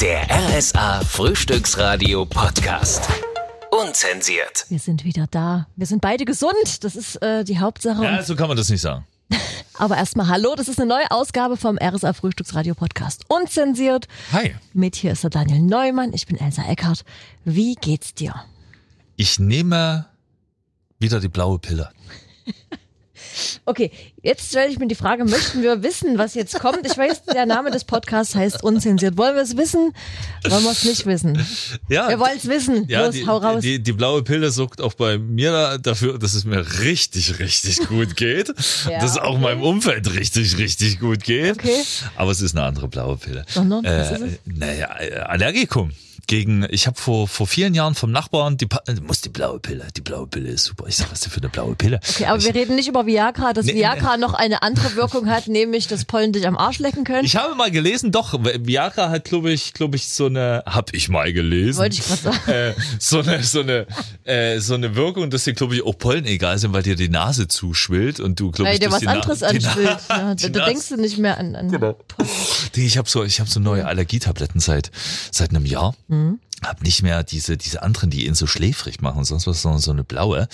[0.00, 3.06] Der RSA Frühstücksradio Podcast.
[3.70, 4.64] Unzensiert.
[4.70, 5.66] Wir sind wieder da.
[5.76, 6.84] Wir sind beide gesund.
[6.84, 8.02] Das ist äh, die Hauptsache.
[8.02, 9.06] Ja, so kann man das nicht sagen.
[9.74, 13.26] Aber erstmal hallo, das ist eine neue Ausgabe vom RSA Frühstücksradio Podcast.
[13.28, 14.08] Unzensiert.
[14.32, 14.54] Hi.
[14.72, 16.14] Mit hier ist der Daniel Neumann.
[16.14, 17.04] Ich bin Elsa Eckhardt.
[17.44, 18.34] Wie geht's dir?
[19.16, 20.06] Ich nehme
[20.98, 21.90] wieder die blaue Pille.
[23.64, 23.90] Okay,
[24.22, 26.86] jetzt stelle ich mir die Frage, möchten wir wissen, was jetzt kommt?
[26.86, 29.16] Ich weiß, der Name des Podcasts heißt Unzensiert.
[29.16, 29.92] Wollen wir es wissen?
[30.48, 31.44] Wollen wir es nicht wissen?
[31.88, 32.86] Ja, Wir wollen es wissen.
[32.88, 33.60] ja, Los, die, hau raus.
[33.62, 37.78] Die, die blaue Pille sorgt auch bei mir da- dafür, dass es mir richtig, richtig
[37.88, 38.48] gut geht.
[38.88, 39.40] Ja, dass es auch okay.
[39.42, 41.52] meinem Umfeld richtig, richtig gut geht.
[41.58, 41.82] Okay.
[42.16, 43.44] Aber es ist eine andere blaue Pille.
[43.48, 43.84] Sondern?
[43.84, 44.38] Was ist Äh, es?
[44.46, 44.88] naja,
[45.26, 45.92] Allergikum.
[46.30, 49.88] Gegen, ich habe vor, vor vielen Jahren vom Nachbarn, die, du musst die blaue Pille,
[49.96, 50.84] die blaue Pille ist super.
[50.86, 51.98] Ich sag, was ist denn für eine blaue Pille?
[52.08, 55.48] Okay, aber wir reden nicht über Viagra, dass Nee, Viagra noch eine andere Wirkung hat,
[55.48, 57.24] nämlich dass Pollen dich am Arsch lecken können.
[57.24, 61.08] Ich habe mal gelesen, doch, Viagra hat, glaube ich, glaube ich, so eine, hab ich
[61.08, 61.80] mal gelesen.
[61.80, 62.38] Wollte ich gerade sagen.
[62.50, 63.86] Äh, so eine, so eine,
[64.22, 67.08] äh, so eine Wirkung, dass dir, glaube ich, auch Pollen egal sind, weil dir die
[67.08, 69.98] Nase zuschwillt und du, glaube ich, dir was anderes anschwillt.
[70.08, 71.98] Ja, da, denkst du nicht mehr an, an Genau.
[72.76, 74.92] Nee, ich habe so, ich habe so neue Allergietabletten seit
[75.32, 75.94] seit einem Jahr.
[76.06, 76.19] Mhm.
[76.62, 79.92] Hab nicht mehr diese diese anderen, die ihn so schläfrig machen, sonst was, sondern so
[79.92, 80.46] eine blaue.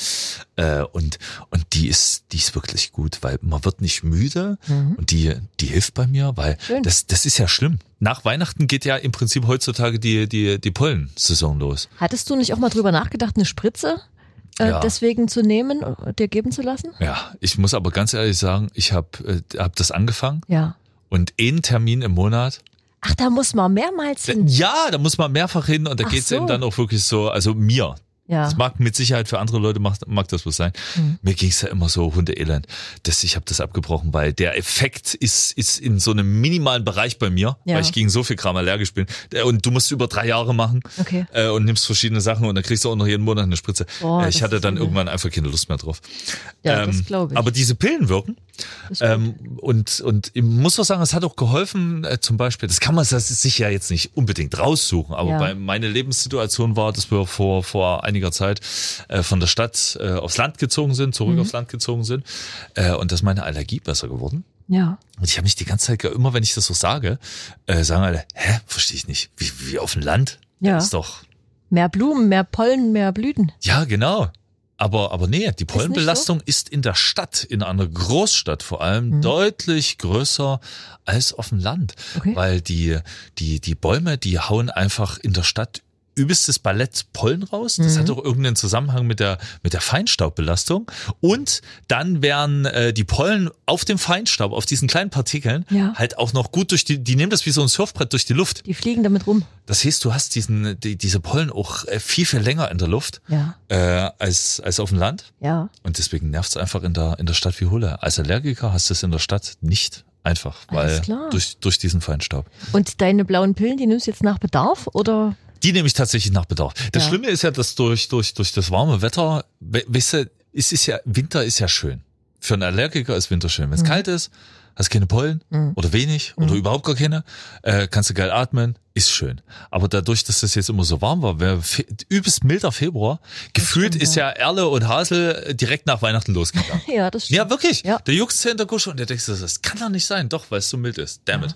[0.54, 1.18] Äh, und
[1.50, 5.66] und die ist die ist wirklich gut, weil man wird nicht müde und die die
[5.66, 6.60] hilft bei mir, weil Mhm.
[6.64, 6.82] Schön.
[6.84, 7.80] das das ist ja schlimm.
[7.98, 11.88] Nach Weihnachten geht ja im Prinzip heutzutage die die die Pollensaison los.
[11.98, 14.00] Hattest du nicht auch mal drüber nachgedacht, eine Spritze
[14.60, 14.78] äh, Ja.
[14.80, 15.82] deswegen zu nehmen,
[16.18, 16.90] dir geben zu lassen?
[17.00, 20.76] Ja, ich muss aber ganz ehrlich sagen, ich habe äh, hab das angefangen Ja.
[21.08, 22.60] und einen Termin im Monat
[23.06, 24.46] Ach, da muss man mehrmals hin.
[24.48, 26.36] Ja, da muss man mehrfach hin und da Ach geht's so.
[26.36, 27.94] eben dann auch wirklich so, also mir.
[28.28, 28.42] Ja.
[28.42, 30.72] Das mag mit Sicherheit für andere Leute mag, mag das was sein.
[30.94, 31.16] Hm.
[31.22, 32.66] Mir ging's ja immer so hundeelend.
[33.04, 37.20] Das, ich habe das abgebrochen, weil der Effekt ist, ist in so einem minimalen Bereich
[37.20, 37.76] bei mir, Ja.
[37.76, 39.06] weil ich gegen so viel Kram allergisch bin.
[39.30, 41.24] Der- Und du musst über drei Jahre machen Okay.
[41.34, 43.86] äh, und nimmst verschiedene Sachen und dann kriegst du auch noch jeden Monat eine Spritze.
[44.00, 46.00] Boah, äh, ich das hatte dann irgendwann einfach keine Lust mehr drauf.
[46.64, 47.38] Ja, das Ähm, glaube ich.
[47.38, 48.36] Aber diese Pillen wirken.
[49.00, 52.80] Ähm, und, und ich muss auch sagen, es hat auch geholfen, äh, zum Beispiel, das
[52.80, 55.38] kann man sich ja jetzt nicht unbedingt raussuchen, aber Ja.
[55.38, 58.60] bei meine Lebenssituation war, dass wir vor, vor einiger Zeit
[59.08, 61.40] äh, von der Stadt äh, aufs Land gezogen sind, zurück Mhm.
[61.40, 62.24] aufs Land gezogen sind
[62.74, 64.44] äh, und dass meine Allergie besser geworden.
[64.68, 64.98] ja.
[65.18, 67.18] Und ich habe mich die ganze Zeit, immer wenn ich das so sage,
[67.66, 70.38] äh, sagen alle, hä, verstehe ich nicht, wie, wie auf dem Land?
[70.60, 70.74] Ja.
[70.74, 71.22] Das ist doch,
[71.68, 73.50] Mehr Blumen, mehr Pollen, mehr Blüten.
[73.62, 74.28] ja, genau.
[74.78, 75.66] Aber, aber nee, die nicht so?
[75.66, 79.22] Pollenbelastung ist, in der Stadt, in einer Großstadt vor allem, Mhm.
[79.22, 80.60] deutlich größer
[81.06, 81.94] als auf dem Land.
[82.16, 82.36] Okay.
[82.36, 82.98] Weil die,
[83.38, 85.82] die, die Bäume, die hauen einfach in der Stadt
[86.16, 87.76] übelstes Ballett Pollen raus.
[87.76, 87.98] Das Mhm.
[88.00, 90.90] hat auch irgendeinen Zusammenhang mit der, mit der Feinstaubbelastung.
[91.20, 95.92] Und dann werden äh, die Pollen auf dem Feinstaub, auf diesen kleinen Partikeln, Ja.
[95.94, 98.32] halt auch noch gut durch die, die nehmen das wie so ein Surfbrett durch die
[98.32, 98.66] Luft.
[98.66, 99.44] Die fliegen damit rum.
[99.66, 102.88] Das heißt, du hast diesen, die, diese Pollen auch äh, viel, viel länger in der
[102.88, 103.56] Luft Ja.
[103.68, 103.76] äh,
[104.18, 105.32] als, als auf dem Land.
[105.40, 105.68] Ja.
[105.82, 108.02] Und deswegen nervt es einfach in der, in der Stadt wie Hulle.
[108.02, 111.00] Als Allergiker hast du es in der Stadt nicht einfach, weil
[111.30, 112.46] durch, durch diesen Feinstaub.
[112.72, 115.36] Und deine blauen Pillen, die nimmst du jetzt nach Bedarf oder?
[115.62, 116.74] Die nehme ich tatsächlich nach Bedarf.
[116.92, 117.08] Das Ja.
[117.10, 120.86] Schlimme ist ja, dass durch, durch, durch das warme Wetter, we- weißt du, es ist
[120.86, 122.00] ja, Winter ist ja schön.
[122.40, 123.66] Für einen Allergiker ist Winter schön.
[123.70, 123.86] Wenn es Mhm.
[123.88, 124.30] kalt ist,
[124.76, 125.42] hast keine Pollen
[125.74, 127.24] oder wenig oder überhaupt gar keine,
[127.62, 129.40] äh, kannst du geil atmen, ist schön.
[129.70, 133.20] Aber dadurch, dass das jetzt immer so warm war, wäre fe- übelst milder Februar,
[133.54, 136.82] gefühlt stimmt, ist ja Erle und Hasel direkt nach Weihnachten losgegangen.
[136.94, 137.36] Ja, das stimmt.
[137.38, 137.82] Ja, wirklich.
[137.84, 137.98] Ja.
[138.00, 140.28] Der juckt in der Gusche und der denkt, das kann doch nicht sein.
[140.28, 141.22] Doch, weil es so mild ist.
[141.24, 141.54] Damn it.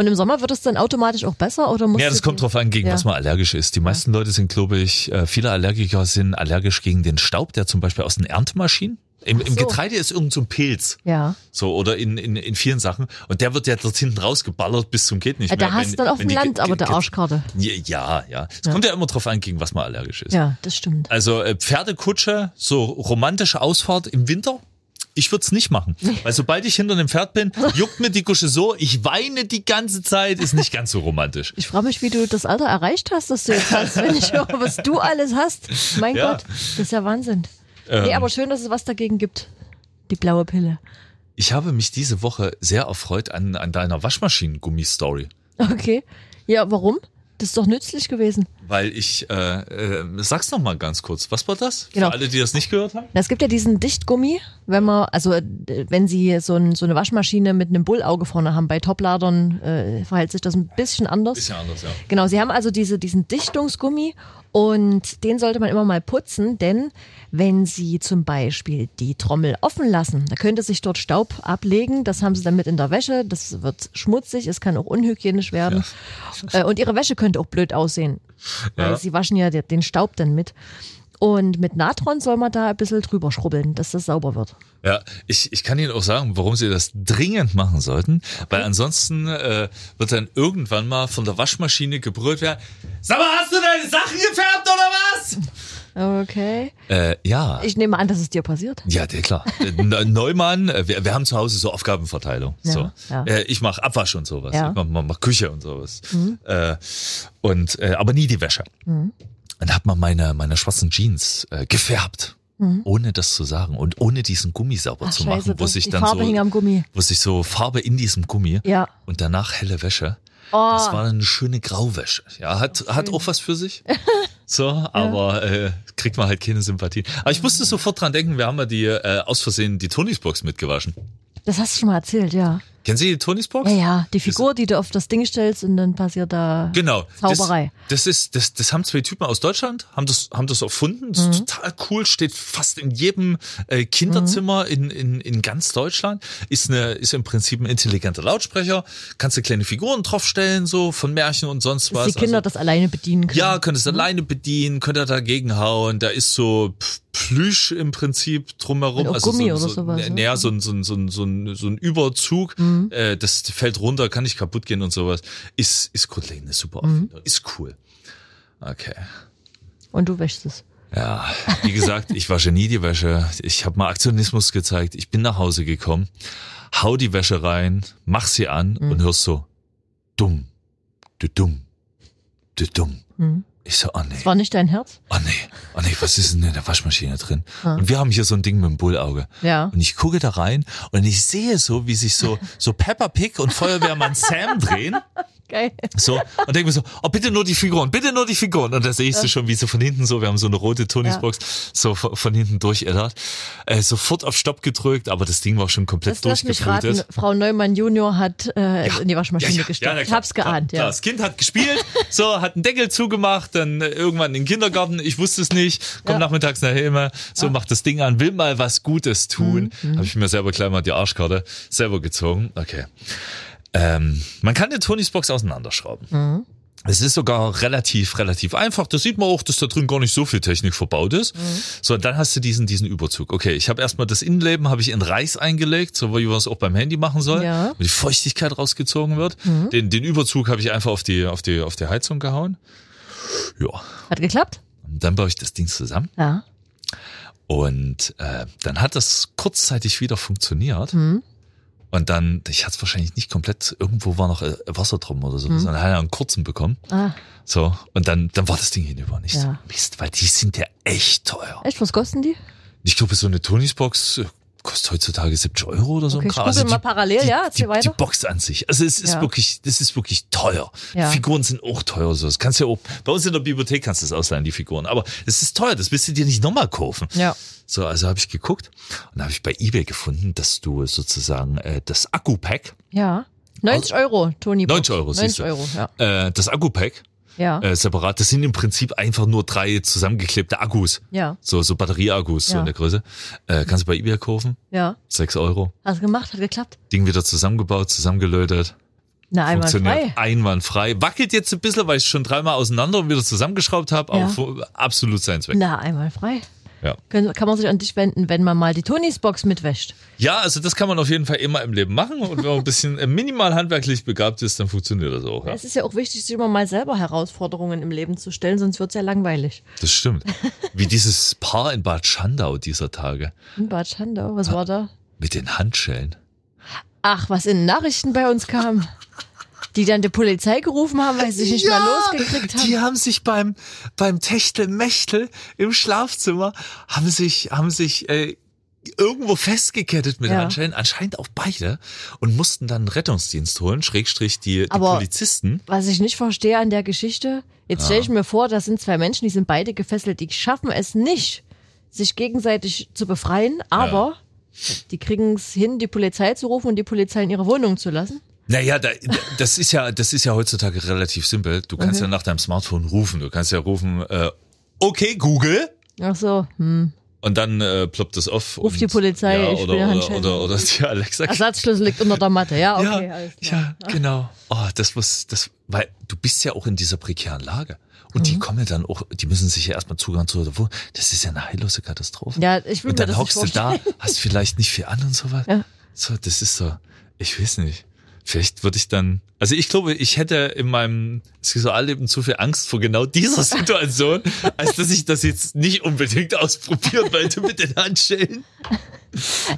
[0.00, 2.56] Und im Sommer wird es dann automatisch auch besser oder muss Ja, das kommt drauf
[2.56, 2.94] an, gegen Ja.
[2.94, 3.76] was man allergisch ist.
[3.76, 7.66] Die meisten Leute sind, glaube ich, äh, viele Allergiker sind allergisch gegen den Staub, der
[7.66, 8.96] zum Beispiel aus den Erntemaschinen.
[9.26, 9.56] Im, im so.
[9.66, 10.96] Getreide ist irgend so ein Pilz.
[11.04, 11.34] Ja.
[11.52, 13.08] So, oder in, in, in vielen Sachen.
[13.28, 15.68] Und der wird ja dort hinten rausgeballert bis zum geht nicht Ja, mehr.
[15.68, 17.42] da hast du dann auf dem Land aber der Arschkarte.
[17.58, 18.48] Ja, ja.
[18.64, 20.32] Es kommt ja immer drauf an, gegen was man allergisch ist.
[20.32, 21.10] Ja, das stimmt.
[21.10, 24.60] Also äh, Pferdekutsche, so romantische Ausfahrt im Winter.
[25.14, 25.96] Ich würde es nicht machen.
[26.22, 29.64] Weil sobald ich hinter dem Pferd bin, juckt mir die Gusche so, ich weine die
[29.64, 31.52] ganze Zeit, ist nicht ganz so romantisch.
[31.56, 34.32] Ich frage mich, wie du das Alter erreicht hast, das du jetzt hast, wenn ich
[34.32, 35.68] höre, was du alles hast.
[36.00, 36.32] Mein Ja.
[36.32, 37.42] Gott, das ist ja Wahnsinn.
[37.88, 38.04] Ähm.
[38.04, 39.48] Nee, aber schön, dass es was dagegen gibt.
[40.10, 40.78] Die blaue Pille.
[41.36, 45.28] Ich habe mich diese Woche sehr erfreut an, an deiner Waschmaschinen-Gummi-Story.
[45.58, 46.04] Okay.
[46.46, 46.98] Ja, warum?
[47.38, 48.46] Das ist doch nützlich gewesen.
[48.70, 51.88] Weil ich, äh, äh, sag's noch mal ganz kurz, was war das?
[51.92, 52.06] Genau.
[52.06, 53.06] Für alle, die das nicht gehört haben?
[53.12, 55.42] Es gibt ja diesen Dichtgummi, wenn man, also äh,
[55.88, 60.04] wenn Sie so, ein, so eine Waschmaschine mit einem Bullauge vorne haben, bei Topladern äh,
[60.04, 61.34] verhält sich das ein bisschen anders.
[61.34, 61.88] Bisschen anders, ja.
[62.06, 64.14] Genau, sie haben also diese, diesen Dichtungsgummi
[64.52, 66.90] und den sollte man immer mal putzen, denn
[67.30, 72.02] wenn Sie zum Beispiel die Trommel offen lassen, da könnte sich dort Staub ablegen.
[72.02, 73.24] Das haben Sie dann mit in der Wäsche.
[73.24, 75.84] Das wird schmutzig, es kann auch unhygienisch werden.
[76.52, 78.18] Äh, Und Ihre Wäsche könnte auch blöd aussehen,
[78.76, 78.96] Ja.
[78.96, 80.54] Sie waschen ja de- den Staub dann mit.
[81.22, 84.56] Und mit Natron soll man da ein bisschen drüber schrubbeln, dass das sauber wird.
[84.82, 89.28] Ja, ich, ich kann Ihnen auch sagen, warum Sie das dringend machen sollten, weil ansonsten
[89.28, 89.68] äh,
[89.98, 92.58] wird dann irgendwann mal von der Waschmaschine gebrüllt werden,
[93.02, 95.36] sag mal, hast du deine Sachen gefärbt oder was?
[95.94, 96.72] Okay.
[96.88, 97.60] Äh, ja.
[97.62, 98.82] Ich nehme an, dass es dir passiert.
[98.86, 99.44] Ja, der, klar.
[99.58, 102.54] Äh, Ne- Neumann, äh, wir, wir haben zu Hause so Aufgabenverteilung.
[102.62, 102.90] Ja, so.
[103.10, 103.24] ja.
[103.24, 104.54] Äh, Ich mache Abwasch und sowas.
[104.54, 104.64] Ja.
[104.64, 104.70] Mhm.
[104.70, 106.00] Ich mach, mach, mach Küche und sowas.
[106.44, 106.76] Äh,
[107.40, 108.64] und, äh, aber nie die Wäsche.
[108.86, 109.12] Dann
[109.74, 112.36] hat man meine, meine schwarzen Jeans gefärbt.
[112.84, 115.10] Ohne das zu sagen und ohne diesen Gummi sauber Mhm.
[115.10, 116.84] Ach, zu scheiße, machen, wo sich dann Farbe so, hing am Gummi.
[116.92, 118.86] wo sich so Farbe in diesem Gummi Ja.
[119.06, 120.18] und danach helle Wäsche.
[120.52, 122.22] Oh, Das war eine schöne Grauwäsche.
[122.38, 123.82] Ja, hat, hat auch was für sich.
[124.52, 127.04] So, aber äh, kriegt man halt keine Sympathie.
[127.20, 130.18] Aber ich musste sofort dran denken, wir haben ja die äh, aus Versehen die Tonys
[130.18, 130.92] Box mitgewaschen.
[131.44, 132.60] das hast du schon mal erzählt, ja.
[132.84, 133.70] Kennen Sie die Tonys Box?
[133.70, 137.06] Ja, ja, die Figur, die du auf das Ding stellst und dann passiert da Genau.
[137.20, 137.72] Zauberei.
[137.88, 141.12] Das, das ist, das, das haben zwei Typen aus Deutschland, haben das, haben das erfunden.
[141.12, 141.30] Das Mhm.
[141.32, 143.36] ist total cool, steht fast in jedem
[143.66, 144.70] äh, Kinderzimmer Mhm.
[144.70, 146.22] in, in, in ganz Deutschland.
[146.48, 148.84] Ist eine, ist im Prinzip ein intelligenter Lautsprecher.
[149.18, 152.06] Kannst du kleine Figuren draufstellen, so von Märchen und sonst dass was.
[152.06, 153.38] die Kinder Also- das alleine bedienen können.
[153.38, 155.98] Ja, könnt es alleine bedienen, könnt ihr dagegen hauen.
[155.98, 156.74] Da ist so
[157.12, 159.08] Plüsch im Prinzip drumherum.
[159.08, 160.14] Auch also Gummi so, oder so, sowas, ne?
[160.14, 161.76] Naja, so ein, so ein, so ein, so ein, so ein
[162.78, 165.22] Überzug, äh, das fällt runter, kann nicht kaputt gehen und sowas.
[165.56, 167.20] Ist, ist grundlegend super Erfindung.
[167.24, 167.76] Ist cool.
[168.60, 168.94] Okay.
[169.92, 170.64] Und du wäschst es.
[170.94, 171.24] Ja,
[171.62, 173.28] wie gesagt, ich wasche nie die Wäsche.
[173.42, 174.94] Ich habe mal Aktionismus gezeigt.
[174.96, 176.08] Ich bin nach Hause gekommen,
[176.74, 179.46] hau die Wäsche rein, mach sie an und hörst so
[180.16, 180.46] dumm,
[181.20, 181.60] du dumm,
[182.56, 183.00] du dumm.
[183.62, 184.14] Ich so, oh nee.
[184.14, 185.00] Das war nicht dein Herz?
[185.10, 185.30] Oh nee,
[185.74, 187.44] oh nee, was ist denn in der Waschmaschine drin?
[187.62, 189.28] Und wir haben hier so ein Ding mit dem Bullauge.
[189.42, 189.64] Ja.
[189.64, 193.38] Und ich gucke da rein und ich sehe so, wie sich so, so Peppa Pig
[193.38, 194.96] und Feuerwehrmann Sam drehen.
[195.50, 195.72] Geil.
[195.96, 196.14] So,
[196.46, 198.72] und denke mir so, oh, bitte nur die Figuren, bitte nur die Figuren.
[198.72, 200.56] Und da sehe ich sie schon, wie so von hinten so, wir haben so eine
[200.56, 201.30] rote Tonys Ja.
[201.72, 203.14] So von von hinten durcheddert.
[203.66, 207.06] Äh, sofort auf Stopp gedrückt, aber das Ding war schon komplett durchgeflutet.
[207.10, 209.92] Frau Neumann Junior hat äh, in die Waschmaschine gesteckt.
[209.94, 210.86] na ich hab's geahnt, ja.
[210.86, 215.00] Das Kind hat gespielt, so, hat einen Deckel zugemacht, dann äh, irgendwann in den Kindergarten,
[215.00, 216.18] ich wusste es nicht, komm Ja.
[216.20, 219.70] nachmittags nach Hause, so, macht das Ding an, will mal was Gutes tun.
[219.82, 222.50] Mhm, Habe ich mir selber gleich mal die Arschkarte selber gezogen.
[222.54, 222.84] Okay.
[223.72, 226.06] Ähm, man kann die Tonys Box auseinanderschrauben.
[226.10, 226.46] Mhm.
[226.84, 228.86] Es ist sogar relativ, relativ einfach.
[228.86, 231.36] Das sieht man auch, dass da drin gar nicht so viel Technik verbaut ist.
[231.36, 231.40] Mhm.
[231.82, 233.34] So, und dann hast du diesen, diesen Überzug.
[233.34, 236.48] Okay, ich habe erstmal das Innenleben habe ich in Reis eingelegt, so wie man es
[236.48, 237.62] auch beim Handy machen soll, Ja.
[237.64, 237.66] Mhm.
[237.66, 239.36] damit die Feuchtigkeit rausgezogen wird.
[239.44, 242.56] Den, den Überzug habe ich einfach auf die, auf die, auf die Heizung gehauen.
[243.58, 243.82] Ja.
[244.08, 244.60] Hat geklappt?
[244.82, 246.08] Und dann baue ich das Ding zusammen.
[246.16, 246.44] Ja.
[247.46, 250.94] Und äh, dann hat das kurzzeitig wieder funktioniert.
[250.94, 251.22] Mhm.
[251.92, 255.38] Und dann, ich hatte es wahrscheinlich nicht komplett, irgendwo war noch äh, Wasser drum oder
[255.38, 256.76] so, sondern hat er einen kurzen bekommen.
[256.90, 256.94] Mhm.
[256.96, 257.14] Ah,
[257.44, 259.40] So, und dann, dann war das Ding hinüber nicht Ja.
[259.40, 261.60] so Mist, weil die sind ja echt teuer.
[261.64, 262.36] echt, was kosten die?
[262.84, 264.20] Ich glaube, so eine Tonys Box
[264.62, 266.18] kostet heutzutage 70 Euro oder so.
[266.18, 266.48] Okay, ein Kram.
[266.50, 267.88] google mal parallel, die, ja, die, die.
[267.96, 268.68] Box an sich.
[268.68, 269.20] Also es ist Ja.
[269.20, 270.70] wirklich, das ist wirklich teuer.
[270.94, 271.08] Ja.
[271.10, 272.14] Figuren sind auch teuer.
[272.14, 272.26] So.
[272.26, 274.52] Das kannst du ja auch, bei uns in der Bibliothek kannst du es ausleihen, die
[274.52, 274.86] Figuren.
[274.86, 277.08] Aber es ist teuer, das willst du dir nicht nochmal kaufen.
[277.14, 277.34] Ja.
[277.66, 278.70] So, also habe ich geguckt
[279.14, 283.26] und habe ich bei Ebay gefunden, dass du sozusagen äh, das Akku-Pack, Ja.
[283.62, 284.64] 90 Euro, Toni.
[284.66, 285.42] 90 Euro, 90 siehst du.
[285.44, 286.26] Euro, ja.
[286.26, 287.02] äh, das Akku-Pack
[287.40, 287.58] Ja.
[287.60, 291.00] äh, separat, das sind im Prinzip einfach nur drei zusammengeklebte Akkus.
[291.10, 291.38] Ja.
[291.40, 292.58] So, so Batterieakkus, so Ja.
[292.60, 293.02] in der Größe.
[293.46, 294.56] Äh, kannst du bei Ebay kaufen?
[294.70, 294.96] Ja.
[295.08, 295.72] Sechs Euro.
[295.84, 296.32] Hast du gemacht?
[296.32, 296.78] Hat geklappt?
[296.92, 298.76] Ding wieder zusammengebaut, zusammengelötet.
[299.30, 300.22] Na, einmal funktioniert frei.
[300.22, 301.00] einwandfrei.
[301.00, 304.68] Wackelt jetzt ein bisschen, weil ich es schon dreimal auseinander und wieder zusammengeschraubt habe, aber
[304.74, 305.56] absolut sein Zweck.
[305.56, 306.40] Na, einmal frei.
[306.82, 306.96] Ja.
[307.10, 309.94] Können- Kann man sich an dich wenden, wenn man mal die Tonys Box mitwäscht.
[310.18, 312.58] ja, also das kann man auf jeden Fall immer im Leben machen und wenn man
[312.58, 315.46] ein bisschen äh, minimal handwerklich begabt ist, dann funktioniert das auch.
[315.46, 315.52] Ja.
[315.52, 318.80] Es ist ja auch wichtig, sich immer mal selber Herausforderungen im Leben zu stellen, sonst
[318.80, 319.62] wird's ja langweilig.
[319.80, 320.24] Das stimmt.
[320.74, 324.88] Wie dieses Paar in Bad Schandau dieser Tage In Bad Schandau, was war da?
[325.18, 326.16] mit den Handschellen.
[327.02, 328.86] Ach, was in Nachrichten bei uns kam.
[329.76, 332.66] Die dann die Polizei gerufen haben, weil sie sich nicht mehr losgekriegt haben.
[332.66, 333.54] Die haben sich beim,
[333.96, 336.52] beim Techtel-Mechtel im Schlafzimmer,
[336.88, 338.36] haben sich, haben sich äh,
[338.98, 340.38] irgendwo festgekettet mit Ja.
[340.38, 341.78] Handschellen, anscheinend auch beide,
[342.18, 345.60] und mussten dann einen Rettungsdienst holen, Schrägstrich die, die Aber- Polizisten.
[345.66, 348.98] Was ich nicht verstehe an der Geschichte, Jetzt stelle ich mir vor, da sind zwei
[348.98, 351.44] Menschen, die sind beide gefesselt, die schaffen es nicht,
[351.88, 354.16] sich gegenseitig zu befreien, aber
[354.90, 357.90] die kriegen es hin, die Polizei zu rufen und die Polizei in ihre Wohnung zu
[357.90, 358.20] lassen.
[358.50, 358.88] Naja, da,
[359.38, 361.62] das ist ja, das ist ja heutzutage relativ simpel.
[361.68, 362.06] Du kannst Mhm.
[362.06, 363.20] ja nach deinem Smartphone rufen.
[363.20, 364.28] Du kannst ja rufen, äh,
[364.80, 365.70] okay, Google.
[366.02, 366.92] Ach so, hm.
[367.22, 368.56] Und dann äh, ploppt das auf.
[368.58, 371.24] Ruf und, die Polizei, ja, ich oder, bin oder, oder, oder, die Alexa.
[371.26, 372.56] Ersatzschlüssel liegt unter der Matte.
[372.56, 373.76] Ja, okay, ja, alles klar.
[373.82, 374.30] ja, genau.
[374.48, 377.76] Oh, das muss, das, weil du bist ja auch in dieser prekären Lage.
[378.14, 378.24] Und Mhm.
[378.24, 380.70] die kommen ja dann auch, die müssen sich ja erstmal Zugang zu der Wohnung.
[380.94, 382.40] Das ist ja eine heillose Katastrophe.
[382.40, 385.44] Ja, ich will und dann hockst du da, hast vielleicht nicht viel an und sowas.
[385.46, 385.64] Ja.
[385.94, 386.74] So, das ist so,
[387.18, 387.84] ich weiß nicht.
[388.24, 392.68] Vielleicht würde ich dann, also ich glaube, ich hätte in meinem Sexualleben zu viel Angst
[392.68, 394.22] vor genau dieser Situation,
[394.56, 398.44] als dass ich das jetzt nicht unbedingt ausprobieren wollte mit den Handschellen.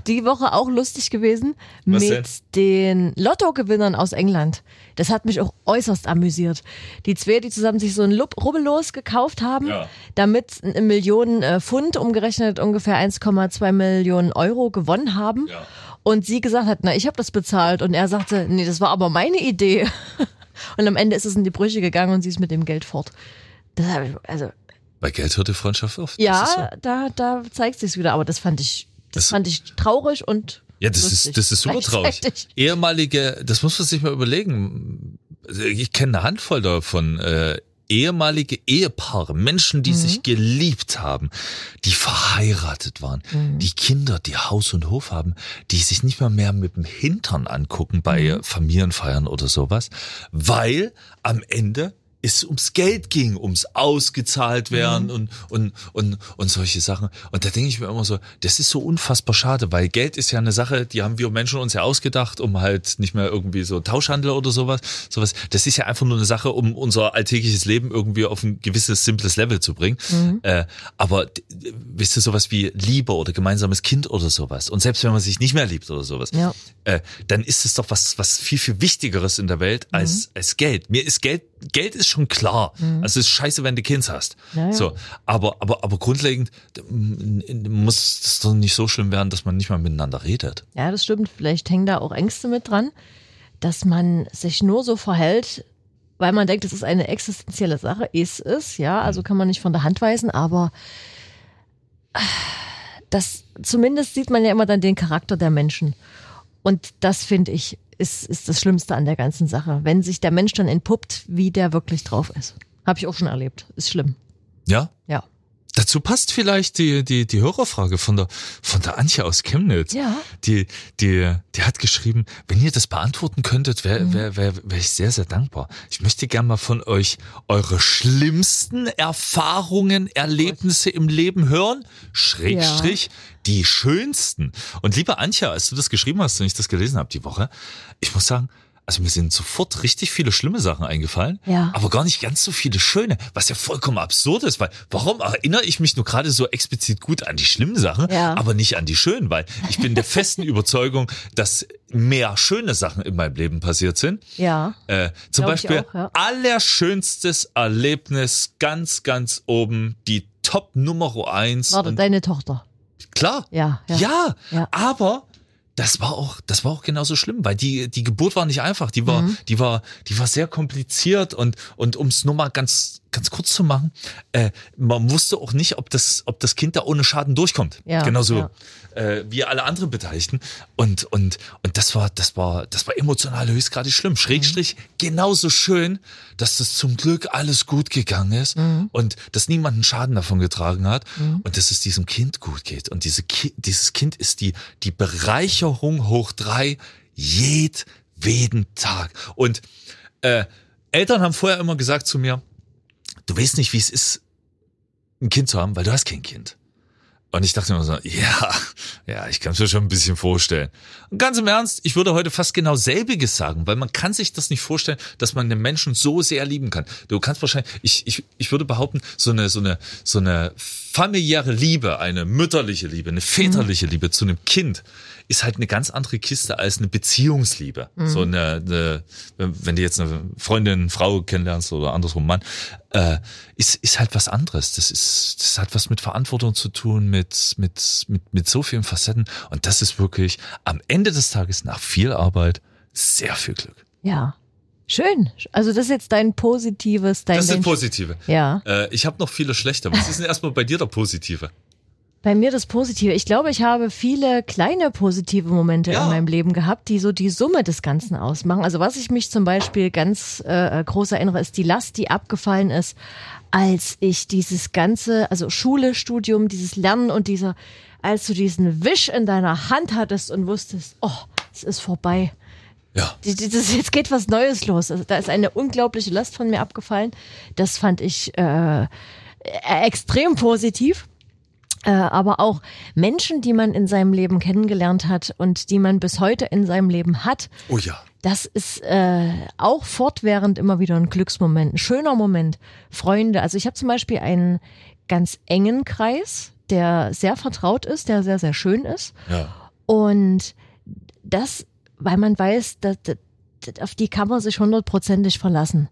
[0.06, 1.54] Die Woche auch lustig gewesen
[1.84, 2.24] Was mit denn?
[2.54, 4.62] den Lottogewinnern aus England.
[4.96, 6.62] Das hat mich auch äußerst amüsiert.
[7.04, 9.88] Die zwei, die zusammen sich so ein Lub- Rubbellos gekauft haben, Ja.
[10.14, 15.48] damit eine Million äh, Pfund, umgerechnet ungefähr 1,2 Millionen Euro gewonnen haben.
[15.50, 15.66] Ja.
[16.04, 17.80] Und sie gesagt hat, na, ich habe das bezahlt.
[17.82, 19.86] Und er sagte, nee, das war aber meine Idee.
[20.76, 22.84] Und am Ende ist es in die Brüche gegangen und sie ist mit dem Geld
[22.84, 23.10] fort.
[23.74, 24.52] Das hab ich, also
[25.00, 26.10] Bei Geld hört die Freundschaft auf.
[26.10, 26.22] Ist so.
[26.24, 28.12] ja, da, da zeigt sich's wieder.
[28.12, 31.52] Aber das fand ich, das, Das- fand ich traurig und Ja, das lustig ist, das
[31.52, 32.20] ist super traurig.
[32.54, 35.18] Ehemalige, das muss man sich mal überlegen.
[35.48, 37.18] Ich kenne eine Handvoll davon.
[37.18, 37.58] Äh,
[37.92, 41.28] ehemalige Ehepaare, Menschen, die sich geliebt haben,
[41.84, 43.22] die verheiratet waren,
[43.58, 45.34] die Kinder, die Haus und Hof haben,
[45.70, 49.90] die sich nicht mal mehr mit dem Hintern angucken bei äh, Familienfeiern oder sowas,
[50.30, 51.92] weil am Ende
[52.22, 57.08] es ums Geld ging, ums ausgezahlt werden und, und, und, und solche Sachen.
[57.30, 60.30] Und da denke ich mir immer so, das ist so unfassbar schade, weil Geld ist
[60.30, 63.64] ja eine Sache, die haben wir Menschen uns ja ausgedacht, um halt nicht mehr irgendwie
[63.64, 65.34] so Tauschhandel oder sowas, sowas.
[65.50, 69.04] Das ist ja einfach nur eine Sache, um unser alltägliches Leben irgendwie auf ein gewisses,
[69.04, 69.98] simples Level zu bringen.
[70.42, 70.64] Äh,
[70.96, 71.26] aber,
[71.94, 74.70] wisst ihr, sowas wie Liebe oder gemeinsames Kind oder sowas.
[74.70, 76.54] Und selbst wenn man sich nicht mehr liebt oder sowas, Ja.
[76.84, 80.56] äh, dann ist es doch was, was viel, viel Wichtigeres in der Welt als, als
[80.56, 80.90] Geld.
[80.90, 82.72] Mir ist Geld, Geld ist schon klar.
[83.02, 84.36] Also es ist scheiße, wenn du Kind hast.
[84.54, 84.72] Ja, ja.
[84.72, 84.92] So,
[85.26, 86.50] aber, aber, aber grundlegend
[86.88, 90.64] mm, muss es doch nicht so schlimm werden, dass man nicht mal miteinander redet.
[90.74, 91.28] Ja, das stimmt.
[91.28, 92.90] Vielleicht hängen da auch Ängste mit dran,
[93.60, 95.64] dass man sich nur so verhält,
[96.18, 98.08] weil man denkt, es ist eine existenzielle Sache.
[98.12, 99.00] Ist es, ja.
[99.00, 100.72] Also kann man nicht von der Hand weisen, aber
[103.10, 105.94] das, zumindest sieht man ja immer dann den Charakter der Menschen.
[106.62, 109.80] Und das finde ich, ist, ist das Schlimmste an der ganzen Sache.
[109.82, 112.56] Wenn sich der Mensch dann entpuppt, wie der wirklich drauf ist.
[112.86, 113.66] Habe ich auch schon erlebt.
[113.76, 114.16] Ist schlimm.
[114.66, 114.90] Ja?
[115.06, 115.24] Ja.
[115.74, 118.28] Dazu passt vielleicht die, die, die Hörerfrage von der,
[118.60, 119.94] von der Antje aus Chemnitz.
[119.94, 120.16] Ja.
[120.44, 120.66] Die,
[121.00, 124.12] die, die hat geschrieben, wenn ihr das beantworten könntet, wäre Mhm.
[124.12, 125.68] wär, wär, wär ich sehr, sehr dankbar.
[125.90, 127.16] Ich möchte gerne mal von euch
[127.48, 131.84] eure schlimmsten Erfahrungen, Erlebnisse im Leben hören.
[132.12, 133.08] Schrägstrich,
[133.46, 134.52] die schönsten.
[134.82, 137.48] Und liebe Antje, als du das geschrieben hast und ich das gelesen habe die Woche,
[138.00, 138.48] ich muss sagen,
[138.84, 141.70] also mir sind sofort richtig viele schlimme Sachen eingefallen, Ja.
[141.74, 145.62] aber gar nicht ganz so viele schöne, was ja vollkommen absurd ist, weil warum erinnere
[145.64, 148.34] ich mich nur gerade so explizit gut an die schlimmen Sachen, Ja.
[148.36, 153.02] aber nicht an die schönen, weil ich bin der festen Überzeugung, dass mehr schöne Sachen
[153.02, 154.24] in meinem Leben passiert sind.
[154.36, 154.74] Ja.
[154.88, 156.10] Äh, zum Glaub Beispiel auch, ja.
[156.14, 161.72] allerschönstes Erlebnis ganz, ganz oben, die Top Nummer eins.
[161.72, 162.64] Warte, deine Tochter.
[163.14, 163.80] klar, Ja.
[163.88, 163.96] Ja.
[163.96, 164.68] ja, Ja.
[164.70, 165.24] aber
[165.76, 168.90] das war auch, das war auch genauso schlimm, weil die, die Geburt war nicht einfach.
[168.90, 169.36] Die war, Mhm.
[169.48, 173.52] die war, die war sehr kompliziert und, und um es nur mal ganz, ganz kurz
[173.52, 173.92] zu machen,
[174.32, 177.80] äh, man wusste auch nicht, ob das, ob das Kind da ohne Schaden durchkommt.
[177.84, 178.50] Ja, Genauso ja.
[178.94, 180.40] äh, wie alle anderen Beteiligten.
[180.76, 184.16] Und, und, und das war, das war, das war emotional höchstgradig schlimm.
[184.16, 185.98] Schrägstrich genauso schön,
[186.36, 188.56] dass das zum Glück alles gut gegangen ist
[188.92, 191.04] und dass niemand einen Schaden davon getragen hat
[191.42, 192.88] und dass es diesem Kind gut geht.
[192.88, 196.78] Und diese Ki dieses Kind ist die, die Bereicherung hoch drei
[197.14, 199.12] jedweden Tag.
[199.34, 199.62] Und
[200.22, 200.44] äh,
[200.90, 202.42] Eltern haben vorher immer gesagt zu mir,
[203.26, 204.22] du weißt nicht, wie es ist,
[205.20, 206.56] ein Kind zu haben, weil du hast kein Kind.
[207.34, 208.54] Und ich dachte immer so, ja,
[209.06, 210.68] ja, ich kann es mir schon ein bisschen vorstellen.
[211.08, 214.34] Und ganz im Ernst, ich würde heute fast genau selbiges sagen, weil man kann sich
[214.34, 216.84] das nicht vorstellen, dass man den Menschen so sehr lieben kann.
[217.08, 221.52] Du kannst wahrscheinlich, ich, ich, ich würde behaupten, so eine, so eine, so eine familiäre
[221.52, 224.84] Liebe, eine mütterliche Liebe, eine väterliche Liebe zu einem Kind
[225.32, 227.88] ist halt eine ganz andere Kiste als eine Beziehungsliebe.
[227.96, 229.02] So eine, eine,
[229.38, 232.42] wenn du jetzt eine Freundin, Frau kennenlernst oder andersrum Mann,
[232.90, 233.16] äh,
[233.56, 234.74] ist, ist halt was anderes.
[234.74, 238.82] Das ist, das hat was mit Verantwortung zu tun, mit, mit, mit, mit so vielen
[238.82, 239.24] Facetten.
[239.48, 242.60] Und das ist wirklich am Ende des Tages nach viel Arbeit
[242.92, 243.86] sehr viel Glück.
[244.02, 244.36] Ja.
[244.86, 245.30] Schön.
[245.52, 248.16] Also das ist jetzt dein positives, dein Das sind positive.
[248.26, 248.60] Ja.
[248.66, 249.90] Äh, ich habe noch viele schlechte.
[249.90, 251.50] Was ist denn erstmal bei dir der positive?
[252.22, 253.12] Bei mir das Positive.
[253.12, 256.04] Ich glaube, ich habe viele kleine positive Momente Ja.
[256.04, 258.62] in meinem Leben gehabt, die so die Summe des Ganzen ausmachen.
[258.62, 262.70] Also was ich mich zum Beispiel ganz äh, groß erinnere, ist die Last, die abgefallen
[262.70, 262.96] ist,
[263.50, 267.56] als ich dieses ganze, also Schule, Studium, dieses Lernen und dieser,
[268.02, 271.10] als du diesen Wisch in deiner Hand hattest und wusstest, oh,
[271.52, 272.32] es ist vorbei.
[272.94, 273.14] Ja.
[273.24, 274.90] Das, jetzt geht was Neues los.
[274.90, 277.10] Also, da ist eine unglaubliche Last von mir abgefallen.
[277.56, 278.86] Das fand ich äh,
[279.64, 281.08] extrem positiv.
[281.84, 282.62] Äh, aber auch
[282.94, 286.88] Menschen, die man in seinem Leben kennengelernt hat und die man bis heute in seinem
[286.88, 288.00] Leben hat, Oh ja.
[288.22, 292.60] das ist äh, auch fortwährend immer wieder ein Glücksmoment, ein schöner Moment.
[292.88, 294.60] Freunde, also ich habe zum Beispiel einen
[295.08, 299.12] ganz engen Kreis, der sehr vertraut ist, der sehr, sehr schön ist.
[299.28, 299.52] Ja.
[299.86, 300.54] Und
[301.24, 301.66] das,
[301.98, 303.16] weil man weiß, dass, dass,
[303.80, 305.88] auf die kann man sich hundertprozentig verlassen.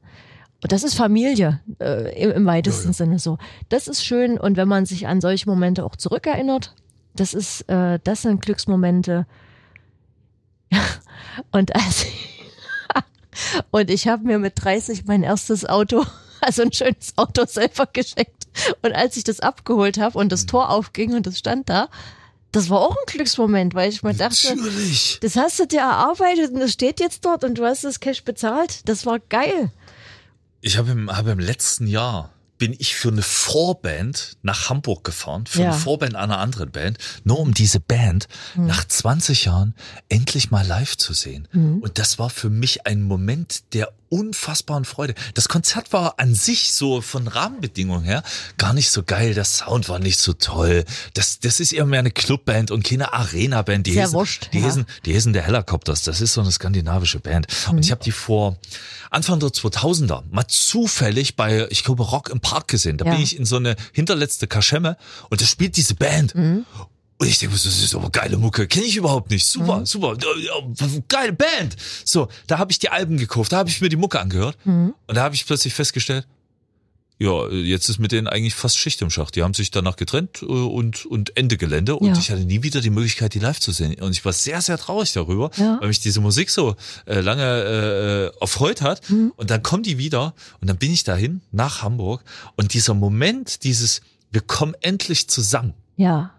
[0.62, 2.94] Und das ist Familie äh, im, im weitesten Ja, ja.
[2.94, 3.38] Sinne so.
[3.70, 6.74] Das ist schön und wenn man sich an solche Momente auch zurückerinnert,
[7.14, 9.26] das ist, äh, das sind Glücksmomente.
[11.50, 12.06] und als
[13.70, 16.04] und ich habe mir mit 30 mein erstes Auto,
[16.40, 18.46] also ein schönes Auto selber geschenkt.
[18.82, 20.30] Und als ich das abgeholt habe und Mhm.
[20.30, 21.88] das Tor aufging und es stand da,
[22.52, 25.18] das war auch ein Glücksmoment, weil ich mir dachte, Natürlich.
[25.22, 28.24] das hast du dir erarbeitet und das steht jetzt dort und du hast das Cash
[28.24, 28.88] bezahlt.
[28.88, 29.70] Das war geil.
[30.60, 35.46] Ich habe im, habe im letzten Jahr bin ich für eine Vorband nach Hamburg gefahren,
[35.46, 35.70] für Ja.
[35.70, 39.74] eine Vorband einer anderen Band, nur um diese Band nach 20 Jahren
[40.10, 41.48] endlich mal live zu sehen.
[41.80, 45.14] Und das war für mich ein Moment der unfassbaren Freude.
[45.34, 48.22] Das Konzert war an sich so von Rahmenbedingungen her
[48.58, 49.32] gar nicht so geil.
[49.34, 50.84] Der Sound war nicht so toll.
[51.14, 53.86] Das, das ist eher mehr eine Clubband und keine Arena-Band.
[53.86, 54.66] Die Sehr Hesen, wurscht, die ja.
[54.66, 57.46] Hesen, die Hesen der Helicopters, das ist so eine skandinavische Band.
[57.70, 58.58] Und ich habe die vor
[59.10, 62.98] Anfang der 2000er mal zufällig bei, ich glaube, Rock im Park gesehen.
[62.98, 63.12] Da Ja.
[63.12, 64.96] bin ich in so eine hinterletzte Kaschemme
[65.30, 66.34] und da spielt diese Band.
[66.34, 66.66] Mhm.
[67.20, 69.46] Und ich denke, das ist aber geile Mucke, kenne ich überhaupt nicht.
[69.46, 69.84] Super, Mhm.
[69.86, 70.16] super,
[71.08, 71.76] geile Band.
[72.04, 74.94] So, da habe ich die Alben gekauft, da habe ich mir die Mucke angehört Mhm.
[75.06, 76.26] und da habe ich plötzlich festgestellt,
[77.18, 79.36] ja, jetzt ist mit denen eigentlich fast Schicht im Schacht.
[79.36, 82.18] Die haben sich danach getrennt äh, und, und Ende Gelände und Ja.
[82.18, 84.00] ich hatte nie wieder die Möglichkeit, die live zu sehen.
[84.00, 85.76] Und ich war sehr, sehr traurig darüber, Ja.
[85.82, 87.44] weil mich diese Musik so äh, lange
[88.34, 89.10] äh, erfreut hat.
[89.10, 89.34] Mhm.
[89.36, 92.24] Und dann kommen die wieder und dann bin ich dahin nach Hamburg
[92.56, 94.00] und dieser Moment, dieses,
[94.32, 96.32] wir kommen endlich zusammen Ja.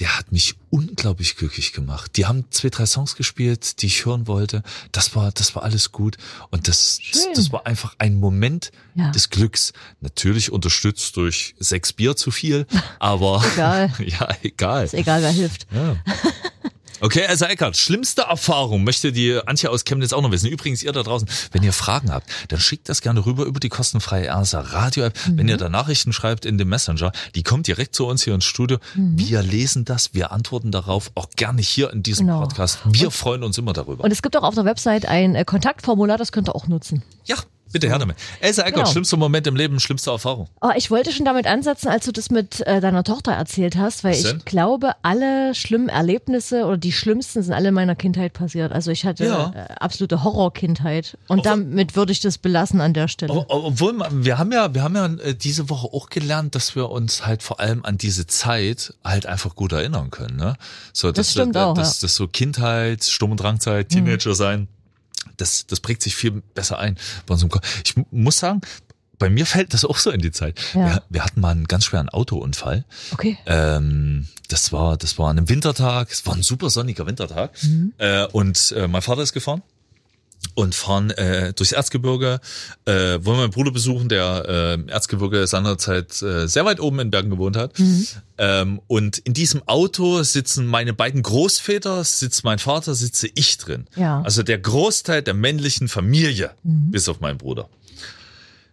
[0.00, 2.16] Der hat mich unglaublich glücklich gemacht.
[2.16, 4.62] Die haben zwei, drei Songs gespielt, die ich hören wollte.
[4.92, 6.16] Das war, das war alles gut.
[6.50, 9.10] Und das, das, das war einfach ein Moment Ja.
[9.10, 9.72] des Glücks.
[10.00, 12.66] Natürlich unterstützt durch sechs Bier zu viel,
[12.98, 13.92] aber Egal.
[14.04, 14.84] ja, egal.
[14.86, 15.66] Ist egal, wer hilft.
[15.72, 15.96] Ja.
[17.00, 20.48] Okay, also Eckart, schlimmste Erfahrung möchte die Antje aus Chemnitz auch noch wissen.
[20.48, 23.68] Übrigens, ihr da draußen, wenn ihr Fragen habt, dann schickt das gerne rüber über die
[23.70, 25.18] kostenfreie RSA Radio App.
[25.28, 28.44] Wenn ihr da Nachrichten schreibt in dem Messenger, die kommt direkt zu uns hier ins
[28.44, 28.78] Studio.
[28.94, 32.40] Wir lesen das, wir antworten darauf, auch gerne hier in diesem Genau.
[32.40, 32.78] Podcast.
[32.84, 34.04] Wir freuen uns immer darüber.
[34.04, 37.02] Und es gibt auch auf der Website ein äh, Kontaktformular, das könnt ihr auch nutzen.
[37.24, 37.36] ja,
[37.72, 38.16] bitte her damit.
[38.40, 38.90] Elsa Eckart, Genau.
[38.90, 40.48] schlimmster Moment im Leben, schlimmste Erfahrung.
[40.60, 44.04] Oh, ich wollte schon damit ansetzen, als du das mit äh, deiner Tochter erzählt hast,
[44.04, 44.38] weil Was denn?
[44.38, 48.72] ich glaube, alle schlimmen Erlebnisse oder die schlimmsten sind alle in meiner Kindheit passiert.
[48.72, 49.52] Also ich hatte Ja.
[49.54, 51.16] äh, absolute Horrorkindheit.
[51.28, 53.32] Und Aber- damit würde ich das belassen an der Stelle.
[53.32, 56.90] Ob- Obwohl, wir haben ja, wir haben ja äh, diese Woche auch gelernt, dass wir
[56.90, 60.36] uns halt vor allem an diese Zeit halt einfach gut erinnern können.
[60.36, 60.54] Ne?
[60.92, 61.98] So, Das stimmt auch, Das, ja.
[61.98, 62.02] Mhm.
[62.02, 64.68] das so Kindheit, Sturm- und Drangzeit, Teenager sein,
[65.36, 67.66] das, das prägt sich viel besser ein bei unserem Kopf.
[67.84, 68.60] Ich mu- muss sagen,
[69.18, 70.58] bei mir fällt das auch so in die Zeit.
[70.74, 70.86] Ja.
[70.86, 72.84] Wir, wir hatten mal einen ganz schweren Autounfall.
[73.12, 73.36] Okay.
[73.46, 76.10] Ähm, das war, das war an einem Wintertag.
[76.10, 77.50] Es war ein super sonniger Wintertag.
[77.98, 79.62] Äh, und äh, mein Vater ist gefahren
[80.54, 82.40] und fahren äh, durchs Erzgebirge,
[82.84, 87.30] äh, wollen meinen Bruder besuchen, der äh, Erzgebirge seinerzeit äh, sehr weit oben in Bergen
[87.30, 87.74] gewohnt hat.
[88.38, 93.86] Ähm, und in diesem Auto sitzen meine beiden Großväter, sitzt mein Vater, sitze ich drin.
[93.96, 94.22] Ja.
[94.22, 97.68] Also der Großteil der männlichen Familie, bis auf meinen Bruder.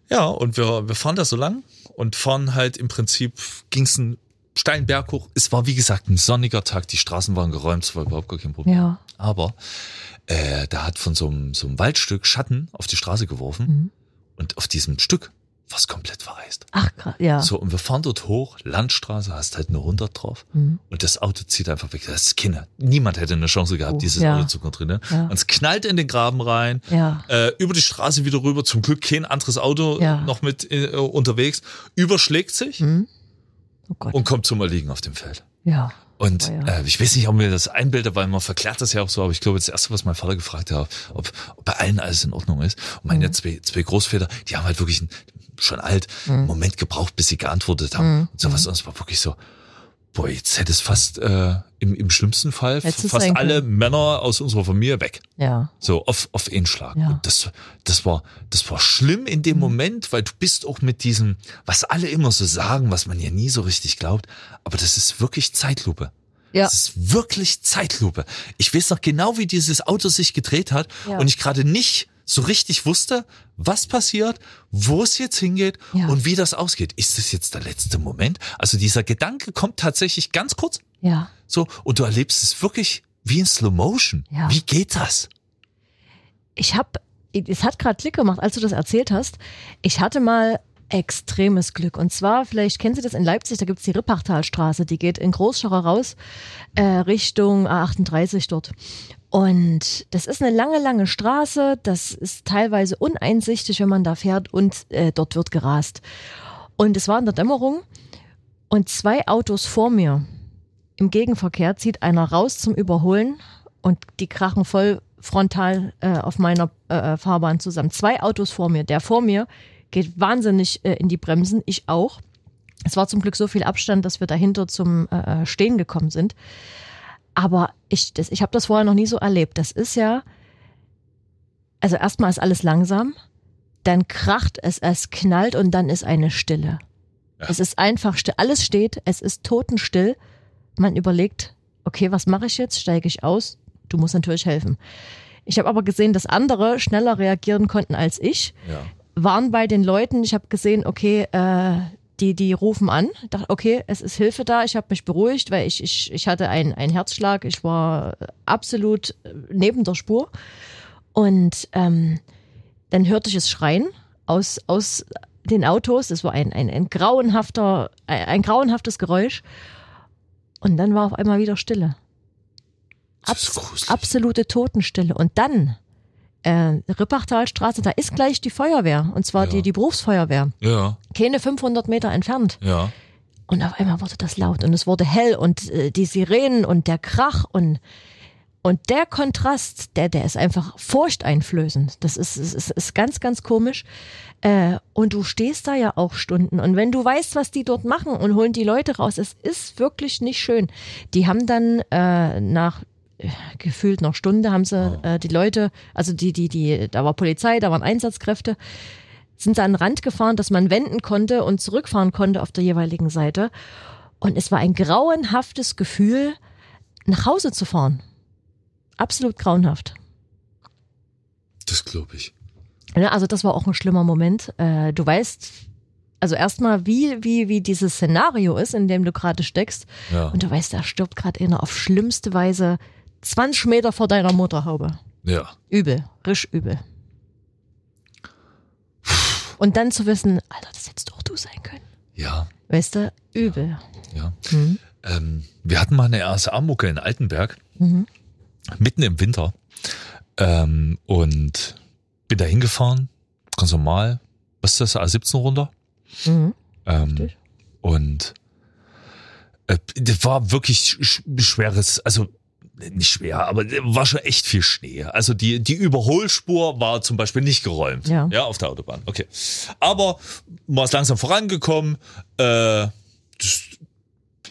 [0.10, 1.64] Ja, und wir, wir fahren da so lang
[1.96, 3.34] und fahren halt im Prinzip,
[3.70, 4.18] ging's einen
[4.56, 5.30] steilen Berg hoch.
[5.34, 8.40] Es war wie gesagt ein sonniger Tag, die Straßen waren geräumt, es war überhaupt gar
[8.40, 8.76] kein Problem.
[8.76, 9.00] Ja.
[9.18, 9.54] Aber
[10.28, 13.92] äh, da hat von so einem, so einem Waldstück Schatten auf die Straße geworfen
[14.36, 15.32] und auf diesem Stück
[15.70, 16.66] war es komplett vereist.
[16.72, 17.16] Ach, krass.
[17.20, 17.42] Ja.
[17.42, 20.80] So, und wir fahren dort hoch, Landstraße, hast halt eine 100 drauf Mhm.
[20.90, 22.04] und das Auto zieht einfach weg.
[22.08, 22.68] Das ist Kinder.
[22.78, 24.38] Niemand hätte eine Chance gehabt, Oh, dieses ja.
[24.38, 25.02] Auto zu kontrollieren.
[25.12, 25.24] Ja.
[25.26, 27.22] Und es knallt in den Graben rein, Ja.
[27.28, 30.22] äh, über die Straße wieder rüber, zum Glück kein anderes Auto Ja.
[30.22, 31.62] noch mit äh, unterwegs,
[31.96, 33.08] überschlägt sich Mhm.
[34.00, 35.44] Oh und kommt zum Erliegen auf dem Feld.
[35.66, 35.92] ja.
[36.18, 36.80] Und Oh ja.
[36.80, 39.22] äh, ich weiß nicht, ob mir das einbildet, weil man verklärt das ja auch so,
[39.24, 42.24] aber ich glaube, das Erste, was mein Vater gefragt hat, ob, ob bei allen alles
[42.24, 42.78] in Ordnung ist.
[43.04, 43.20] Und Mhm.
[43.20, 45.10] meine zwei, zwei Großväter, die haben halt wirklich einen,
[45.60, 46.34] schon alt Mhm.
[46.34, 48.30] einen Moment gebraucht, bis sie geantwortet haben.
[48.32, 49.36] Und sowas, und es war wirklich so,
[50.18, 53.62] boah, jetzt hätte es fast äh, im, im schlimmsten Fall Hättest es fast alle.
[53.62, 55.22] Männer aus unserer Familie weg.
[55.38, 55.70] Ja.
[55.80, 56.98] So auf, auf einen Schlag.
[56.98, 57.08] Ja.
[57.10, 57.50] Und das,
[57.84, 59.44] das war, das war schlimm in Mhm.
[59.44, 63.20] dem Moment, weil du bist auch mit diesem, was alle immer so sagen, was man
[63.20, 64.26] ja nie so richtig glaubt,
[64.64, 66.12] aber das ist wirklich Zeitlupe.
[66.52, 66.64] Ja.
[66.64, 68.26] Das ist wirklich Zeitlupe.
[68.58, 71.20] Ich weiß noch genau, wie dieses Auto sich gedreht hat Ja.
[71.20, 76.08] und ich gerade nicht so richtig wusste, was passiert, wo es jetzt hingeht Ja.
[76.10, 76.92] und wie das ausgeht.
[76.98, 78.38] Ist das jetzt der letzte Moment?
[78.60, 81.30] Also dieser Gedanke kommt tatsächlich ganz kurz Ja.
[81.48, 84.26] so und du erlebst es wirklich wie in Slow Motion.
[84.30, 84.50] Ja.
[84.52, 85.30] Wie geht das?
[86.54, 86.90] Ich habe,
[87.34, 89.38] es hat gerade Klick gemacht, als du das erzählt hast.
[89.82, 90.60] Ich hatte mal
[90.90, 91.98] extremes Glück.
[91.98, 95.32] Und zwar, vielleicht kennen Sie das in Leipzig, da gibt's die Rippachtalstraße, die geht in
[95.32, 96.16] Großscharrer raus,
[96.76, 98.72] äh, Richtung A38 dort.
[99.30, 104.54] Und das ist eine lange, lange Straße, das ist teilweise uneinsichtig, wenn man da fährt
[104.54, 106.02] und äh, dort wird gerast.
[106.78, 107.82] Und es war in der Dämmerung
[108.70, 110.26] und zwei Autos vor mir
[110.98, 113.38] im Gegenverkehr zieht einer raus zum Überholen
[113.82, 117.92] und die krachen voll frontal äh, auf meiner äh, Fahrbahn zusammen.
[117.92, 118.84] Zwei Autos vor mir.
[118.84, 119.48] Der vor mir
[119.92, 122.22] geht wahnsinnig äh, in die Bremsen, ich auch.
[122.84, 126.36] Es war zum Glück so viel Abstand, dass wir dahinter zum äh, Stehen gekommen sind.
[127.34, 129.58] Aber ich, das, ich habe das vorher noch nie so erlebt.
[129.58, 130.24] Das ist ja,
[131.80, 133.14] also erstmal ist alles langsam,
[133.84, 136.80] dann kracht es, es knallt und dann ist eine Stille.
[137.40, 137.48] Ja.
[137.50, 138.34] Es ist einfach still.
[138.38, 140.16] Alles steht, es ist totenstill.
[140.78, 142.80] Man überlegt, okay, was mache ich jetzt?
[142.80, 143.58] Steige ich aus?
[143.90, 144.78] Du musst natürlich helfen.
[145.46, 148.82] Ich habe aber gesehen, dass andere schneller reagieren konnten als ich Ja.
[149.24, 150.24] Waren bei den Leuten.
[150.24, 151.80] Ich habe gesehen, okay, äh,
[152.20, 153.10] die, die rufen an.
[153.24, 154.64] Ich dachte, okay, es ist Hilfe da.
[154.64, 157.46] Ich habe mich beruhigt, weil ich, ich, ich hatte einen, einen Herzschlag.
[157.46, 160.30] Ich war absolut äh, neben der Spur.
[161.14, 162.20] Und ähm,
[162.90, 163.88] dann hörte ich es schreien
[164.26, 165.06] aus, aus
[165.46, 166.12] den Autos.
[166.12, 169.44] Es war ein, ein, ein grauenhafter, ein, ein grauenhaftes Geräusch.
[170.60, 171.96] Und dann war auf einmal wieder Stille.
[173.24, 173.90] Gruselig.
[173.90, 175.14] absolute Totenstille.
[175.14, 175.76] Und dann,
[176.48, 179.12] äh, Rippachtalstraße, da ist gleich die Feuerwehr.
[179.16, 179.52] Und zwar Ja.
[179.52, 180.50] die, die Berufsfeuerwehr.
[180.60, 182.58] Ja, Keine 500 Meter entfernt.
[182.62, 182.90] ja.
[183.50, 186.88] Und auf einmal wurde das laut und es wurde hell und äh, die Sirenen und
[186.88, 187.80] der Krach und
[188.62, 192.04] und der Kontrast, der der ist einfach furchteinflößend.
[192.04, 193.86] Das ist ist, ist, ganz ganz komisch.
[194.42, 197.86] Äh, und du stehst da ja auch Stunden und wenn du weißt, was die dort
[197.86, 200.68] machen und holen die Leute raus, es ist wirklich nicht schön.
[201.14, 202.84] Die haben dann äh, nach
[203.58, 207.60] gefühlt noch Stunde haben sie äh, die Leute, also die die die, da war Polizei,
[207.60, 208.58] da waren Einsatzkräfte
[209.38, 212.64] sind da an den Rand gefahren, dass man wenden konnte und zurückfahren konnte auf der
[212.64, 213.52] jeweiligen Seite.
[214.20, 216.34] Und es war ein grauenhaftes Gefühl,
[217.06, 218.02] nach Hause zu fahren.
[218.98, 219.94] Absolut grauenhaft.
[221.68, 222.34] Das glaube ich.
[222.96, 224.54] Ja, also das war auch ein schlimmer Moment.
[224.58, 225.52] Äh, du weißt,
[226.20, 229.86] also erstmal, wie, wie, wie dieses Szenario ist, in dem du gerade steckst.
[230.12, 230.30] Ja.
[230.30, 232.80] Und du weißt, da stirbt gerade einer auf schlimmste Weise
[233.22, 235.00] 20 Meter vor deiner Motorhaube.
[235.24, 235.50] Ja.
[235.70, 236.80] Übel, risch übel.
[239.58, 241.82] Und dann zu wissen, Alter, das hättest doch du sein können.
[242.14, 242.48] Ja.
[242.70, 243.78] Weißt du, übel.
[244.14, 244.34] Ja.
[244.52, 244.78] Mhm.
[245.04, 248.08] Ähm, wir hatten mal eine RSA-Mucke in Altenberg, Mhm.
[248.78, 249.54] mitten im Winter.
[250.38, 251.76] Ähm, und
[252.28, 253.10] bin da hingefahren,
[253.56, 254.20] ganz normal.
[254.62, 255.72] Was ist das, A17 runter?
[256.26, 256.54] Mhm.
[256.86, 257.30] Ähm,
[257.82, 258.34] und
[259.68, 262.28] äh, das war wirklich sch schweres, also
[262.92, 265.04] nicht schwer, aber war schon echt viel Schnee.
[265.04, 268.08] Also die, die Überholspur war zum Beispiel nicht geräumt.
[268.08, 268.28] Ja.
[268.32, 269.02] ja auf der Autobahn.
[269.06, 269.26] Okay.
[269.80, 270.20] Aber
[270.68, 271.96] man ist langsam vorangekommen.
[272.38, 272.88] Äh,
[273.40, 273.62] das,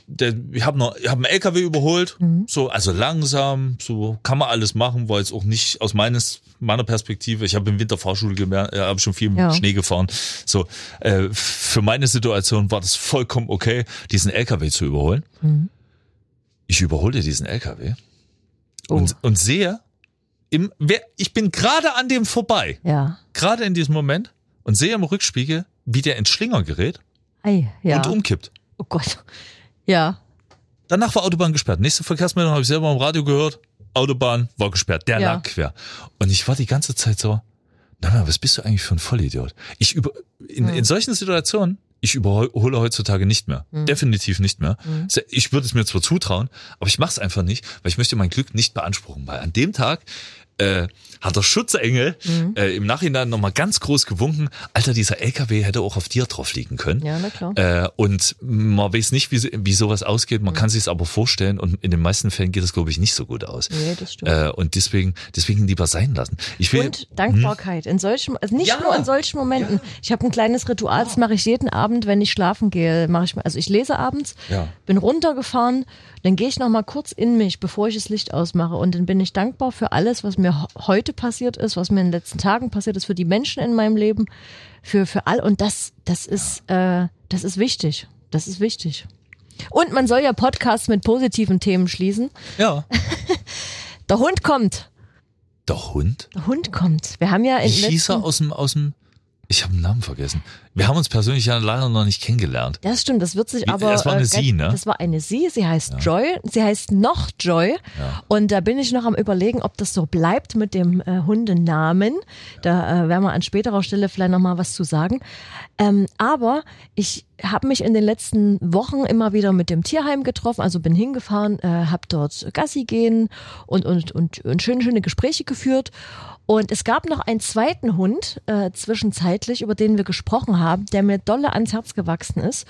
[0.09, 2.47] der, ich habe noch, ich habe einen LKW überholt, Mhm.
[2.49, 6.85] so also langsam, so kann man alles machen, war jetzt auch nicht aus meines meiner
[6.85, 7.45] Perspektive.
[7.45, 9.53] Ich habe im Winter Fahrschule gemerkt, äh, habe schon viel Ja.
[9.53, 10.07] Schnee gefahren.
[10.47, 10.67] So
[11.01, 15.25] äh, für meine Situation war das vollkommen okay, diesen LKW zu überholen.
[15.43, 15.69] Mhm.
[16.69, 17.95] Ich überhole diesen LKW
[18.89, 18.95] Oh.
[18.95, 19.81] und, und sehe,
[20.51, 23.19] im, wer, ich bin gerade an dem vorbei, Ja.
[23.33, 27.01] gerade in diesem Moment und sehe im Rückspiegel, wie der ins Schlinger gerät
[27.43, 27.97] Ei, ja.
[27.99, 28.51] und umkippt.
[28.79, 29.23] oh Gott.
[29.87, 30.19] Ja.
[30.89, 31.81] Danach war Autobahn gesperrt.
[31.81, 33.59] Nächste Verkehrsmeldung habe ich selber im Radio gehört.
[33.95, 35.09] Autobahn war gesperrt.
[35.09, 35.33] Der Ja.
[35.35, 35.75] lag quer.
[36.21, 37.41] Und ich war die ganze Zeit so,
[38.01, 39.55] na, na was bist du eigentlich für ein Vollidiot?
[39.79, 40.11] Ich über,
[40.49, 43.67] in, in solchen Situationen, ich überhole heutzutage nicht mehr.
[43.73, 44.77] Definitiv nicht mehr.
[45.29, 48.17] Ich würde es mir zwar zutrauen, aber ich mache es einfach nicht, weil ich möchte
[48.17, 49.27] mein Glück nicht beanspruchen.
[49.27, 50.01] Weil an dem Tag
[50.59, 50.89] äh,
[51.21, 52.55] hat der Schutzengel Mhm.
[52.57, 54.49] äh, im Nachhinein nochmal ganz groß gewunken.
[54.75, 57.05] Alter, dieser LKW hätte auch auf dir drauf liegen können.
[57.05, 57.53] Ja, na klar.
[57.57, 60.41] Äh, und man weiß nicht, wie, wie sowas ausgeht.
[60.41, 60.47] Mhm.
[60.47, 62.99] Man kann sich es aber vorstellen und in den meisten Fällen geht es, glaube ich,
[62.99, 63.69] nicht so gut aus.
[63.71, 64.31] Nee, das stimmt.
[64.31, 66.37] Äh, und deswegen, deswegen lieber sein lassen.
[66.59, 68.81] Ich will, Und Dankbarkeit in solchen, also nicht Ja.
[68.81, 69.81] nur in solchen Momenten.
[70.03, 73.09] Ich habe ein kleines Ritual, das mache ich jeden Abend, wenn ich schlafen gehe.
[73.09, 74.69] Mache ich, also ich lese abends, Ja.
[74.87, 75.85] bin runtergefahren,
[76.23, 79.07] dann gehe ich noch mal kurz in mich, bevor ich das Licht ausmache, und dann
[79.07, 82.13] bin ich dankbar für alles, was mir ho- heute passiert ist, was mir in den
[82.13, 84.27] letzten Tagen passiert ist, für die Menschen in meinem Leben,
[84.83, 88.07] für für all und das, das ist, äh, das ist wichtig.
[88.31, 89.07] Das ist wichtig.
[89.71, 92.31] Und man soll ja Podcasts mit positiven Themen schließen.
[92.59, 92.85] ja,
[94.09, 94.91] Der Hund kommt.
[95.69, 96.29] der Hund.
[96.35, 97.15] Der Hund kommt.
[97.19, 98.95] Wir haben ja in hieß er letzten- aus dem, aus dem,
[99.49, 100.43] ich habe den Namen vergessen.
[100.75, 102.79] Wir haben uns persönlich ja leider noch nicht kennengelernt.
[102.83, 103.93] Das stimmt, das wird sich aber.
[103.93, 104.69] das war eine äh, Sie, ne?
[104.71, 107.77] Das war eine Sie, sie heißt Joy, sie heißt noch Joy.
[107.99, 108.23] Ja.
[108.29, 112.15] Und da bin ich noch am überlegen, ob das so bleibt mit dem äh, Hundenamen.
[112.63, 115.21] Da äh, werden wir an späterer Stelle vielleicht nochmal was zu sagen.
[115.79, 116.63] Ähm, aber
[116.95, 120.95] ich habe mich in den letzten Wochen immer wieder mit dem Tierheim getroffen, also bin
[120.95, 123.29] hingefahren, äh, habe dort Gassi gehen
[123.67, 125.91] und, und, und, und schöne, schöne Gespräche geführt.
[126.47, 131.03] Und es gab noch einen zweiten Hund äh, zwischenzeitlich, über den wir gesprochen haben, der
[131.03, 132.67] mir dolle ans Herz gewachsen ist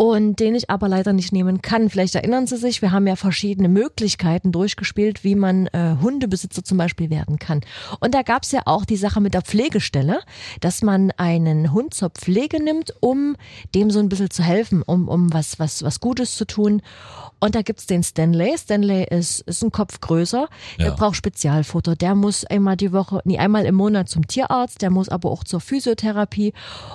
[0.00, 1.90] und den ich aber leider nicht nehmen kann.
[1.90, 6.78] Vielleicht erinnern Sie sich, wir haben ja verschiedene Möglichkeiten durchgespielt, wie man äh, Hundebesitzer zum
[6.78, 7.60] Beispiel werden kann.
[8.00, 10.20] Und da gab es ja auch die Sache mit der Pflegestelle,
[10.60, 13.36] dass man einen Hund zur Pflege nimmt, um
[13.74, 16.80] dem so ein bisschen zu helfen, um, um was, was, was Gutes zu tun.
[17.38, 18.56] Und da gibt's den Stanley.
[18.56, 20.48] Stanley ist, ist ein Kopf größer.
[20.78, 20.94] Der Ja.
[20.94, 21.94] braucht Spezialfutter.
[21.94, 24.80] Der muss einmal die Woche, nee, einmal im Monat zum Tierarzt.
[24.80, 26.54] Der muss aber auch zur Physiotherapie.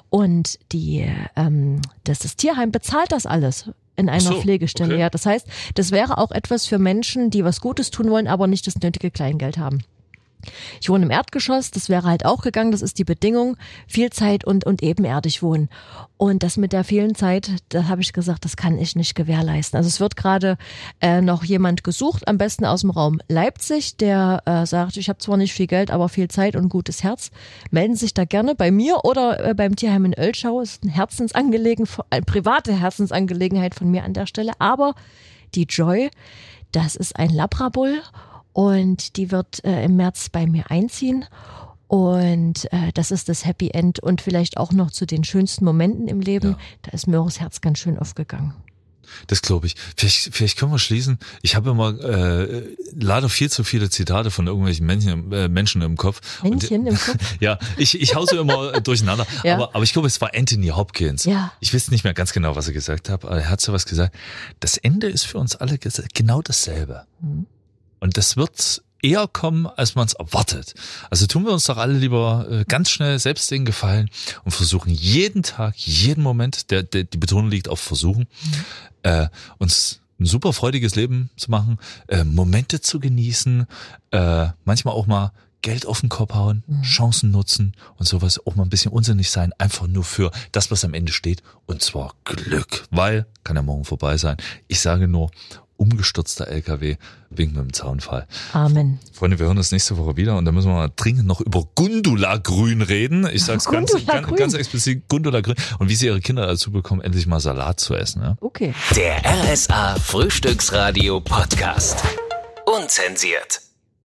[0.09, 4.93] Und die, ähm, das, das Tierheim bezahlt das alles in einer so, Pflegestelle.
[4.93, 5.01] okay.
[5.01, 8.47] Ja, das heißt, das wäre auch etwas für Menschen, die was Gutes tun wollen, aber
[8.47, 9.83] nicht das nötige Kleingeld haben.
[10.81, 14.45] Ich wohne im Erdgeschoss, das wäre halt auch gegangen, das ist die Bedingung, viel Zeit
[14.45, 15.69] und, und ebenerdig wohnen.
[16.17, 19.77] Und das mit der vielen Zeit, da habe ich gesagt, das kann ich nicht gewährleisten.
[19.77, 20.57] Also es wird gerade
[21.01, 25.19] äh, noch jemand gesucht, am besten aus dem Raum Leipzig, der äh, sagt, ich habe
[25.19, 27.31] zwar nicht viel Geld, aber viel Zeit und gutes Herz.
[27.71, 30.61] Melden Sie sich da gerne bei mir oder äh, beim Tierheim in Oelschau.
[30.61, 34.53] Ist ein Herzensangelegenheit, eine private Herzensangelegenheit von mir an der Stelle.
[34.59, 34.95] Aber
[35.53, 36.09] die Joy,
[36.71, 38.01] das ist ein Labrabull
[38.55, 41.25] und die wird äh, im März bei mir einziehen.
[41.87, 46.07] Und äh, das ist das Happy End und vielleicht auch noch zu den schönsten Momenten
[46.07, 46.51] im Leben.
[46.51, 46.57] Ja.
[46.83, 48.53] Da ist das Herz ganz schön aufgegangen.
[49.27, 49.75] Das glaube ich.
[49.97, 51.19] Vielleicht, vielleicht können wir schließen.
[51.41, 52.63] Ich habe immer äh,
[52.93, 56.21] leider viel zu viele Zitate von irgendwelchen Männchen, äh, Menschen im Kopf.
[56.41, 57.17] Männchen Und, im Kopf?
[57.41, 59.27] ja, ich, ich hause immer äh, durcheinander.
[59.43, 59.55] Ja.
[59.55, 61.25] Aber, aber ich glaube, es war Anthony Hopkins.
[61.25, 61.51] Ja.
[61.59, 63.85] Ich weiß nicht mehr ganz genau, was er gesagt hat, aber er hat so was
[63.85, 64.15] gesagt.
[64.61, 67.05] Das Ende ist für uns alle genau dasselbe.
[67.19, 67.47] Mhm.
[68.05, 70.75] Und das wird eher kommen, als man es erwartet.
[71.09, 74.11] Also tun wir uns doch alle lieber äh, ganz schnell selbst den Gefallen
[74.43, 78.27] und versuchen jeden Tag, jeden Moment, der, der die Betonung liegt auf versuchen,
[79.01, 83.65] äh, uns ein super freudiges Leben zu machen, äh, Momente zu genießen,
[84.11, 85.31] äh, manchmal auch mal
[85.63, 89.51] Geld auf den Kopf hauen, Chancen nutzen und sowas, auch mal ein bisschen unsinnig sein,
[89.57, 93.83] einfach nur für das, was am Ende steht, und zwar Glück, weil kann ja morgen
[93.83, 94.37] vorbei sein.
[94.67, 95.31] Ich sage nur,
[95.77, 96.97] umgestürzter LKW
[97.29, 98.27] wegen mit dem Zaunfall.
[98.53, 98.99] Amen.
[99.11, 101.67] Freunde, wir hören uns nächste Woche wieder und dann müssen wir mal dringend noch über
[101.75, 103.27] Gundula Grün reden.
[103.31, 105.55] Ich sag's ganz, ganz, ganz explizit, Gundula Grün.
[105.79, 108.21] Und wie sie ihre Kinder dazu bekommen, endlich mal Salat zu essen.
[108.21, 108.37] Ja?
[108.41, 108.73] Okay.
[108.95, 112.03] Der RSA Frühstücksradio Podcast.
[112.65, 113.61] Unzensiert.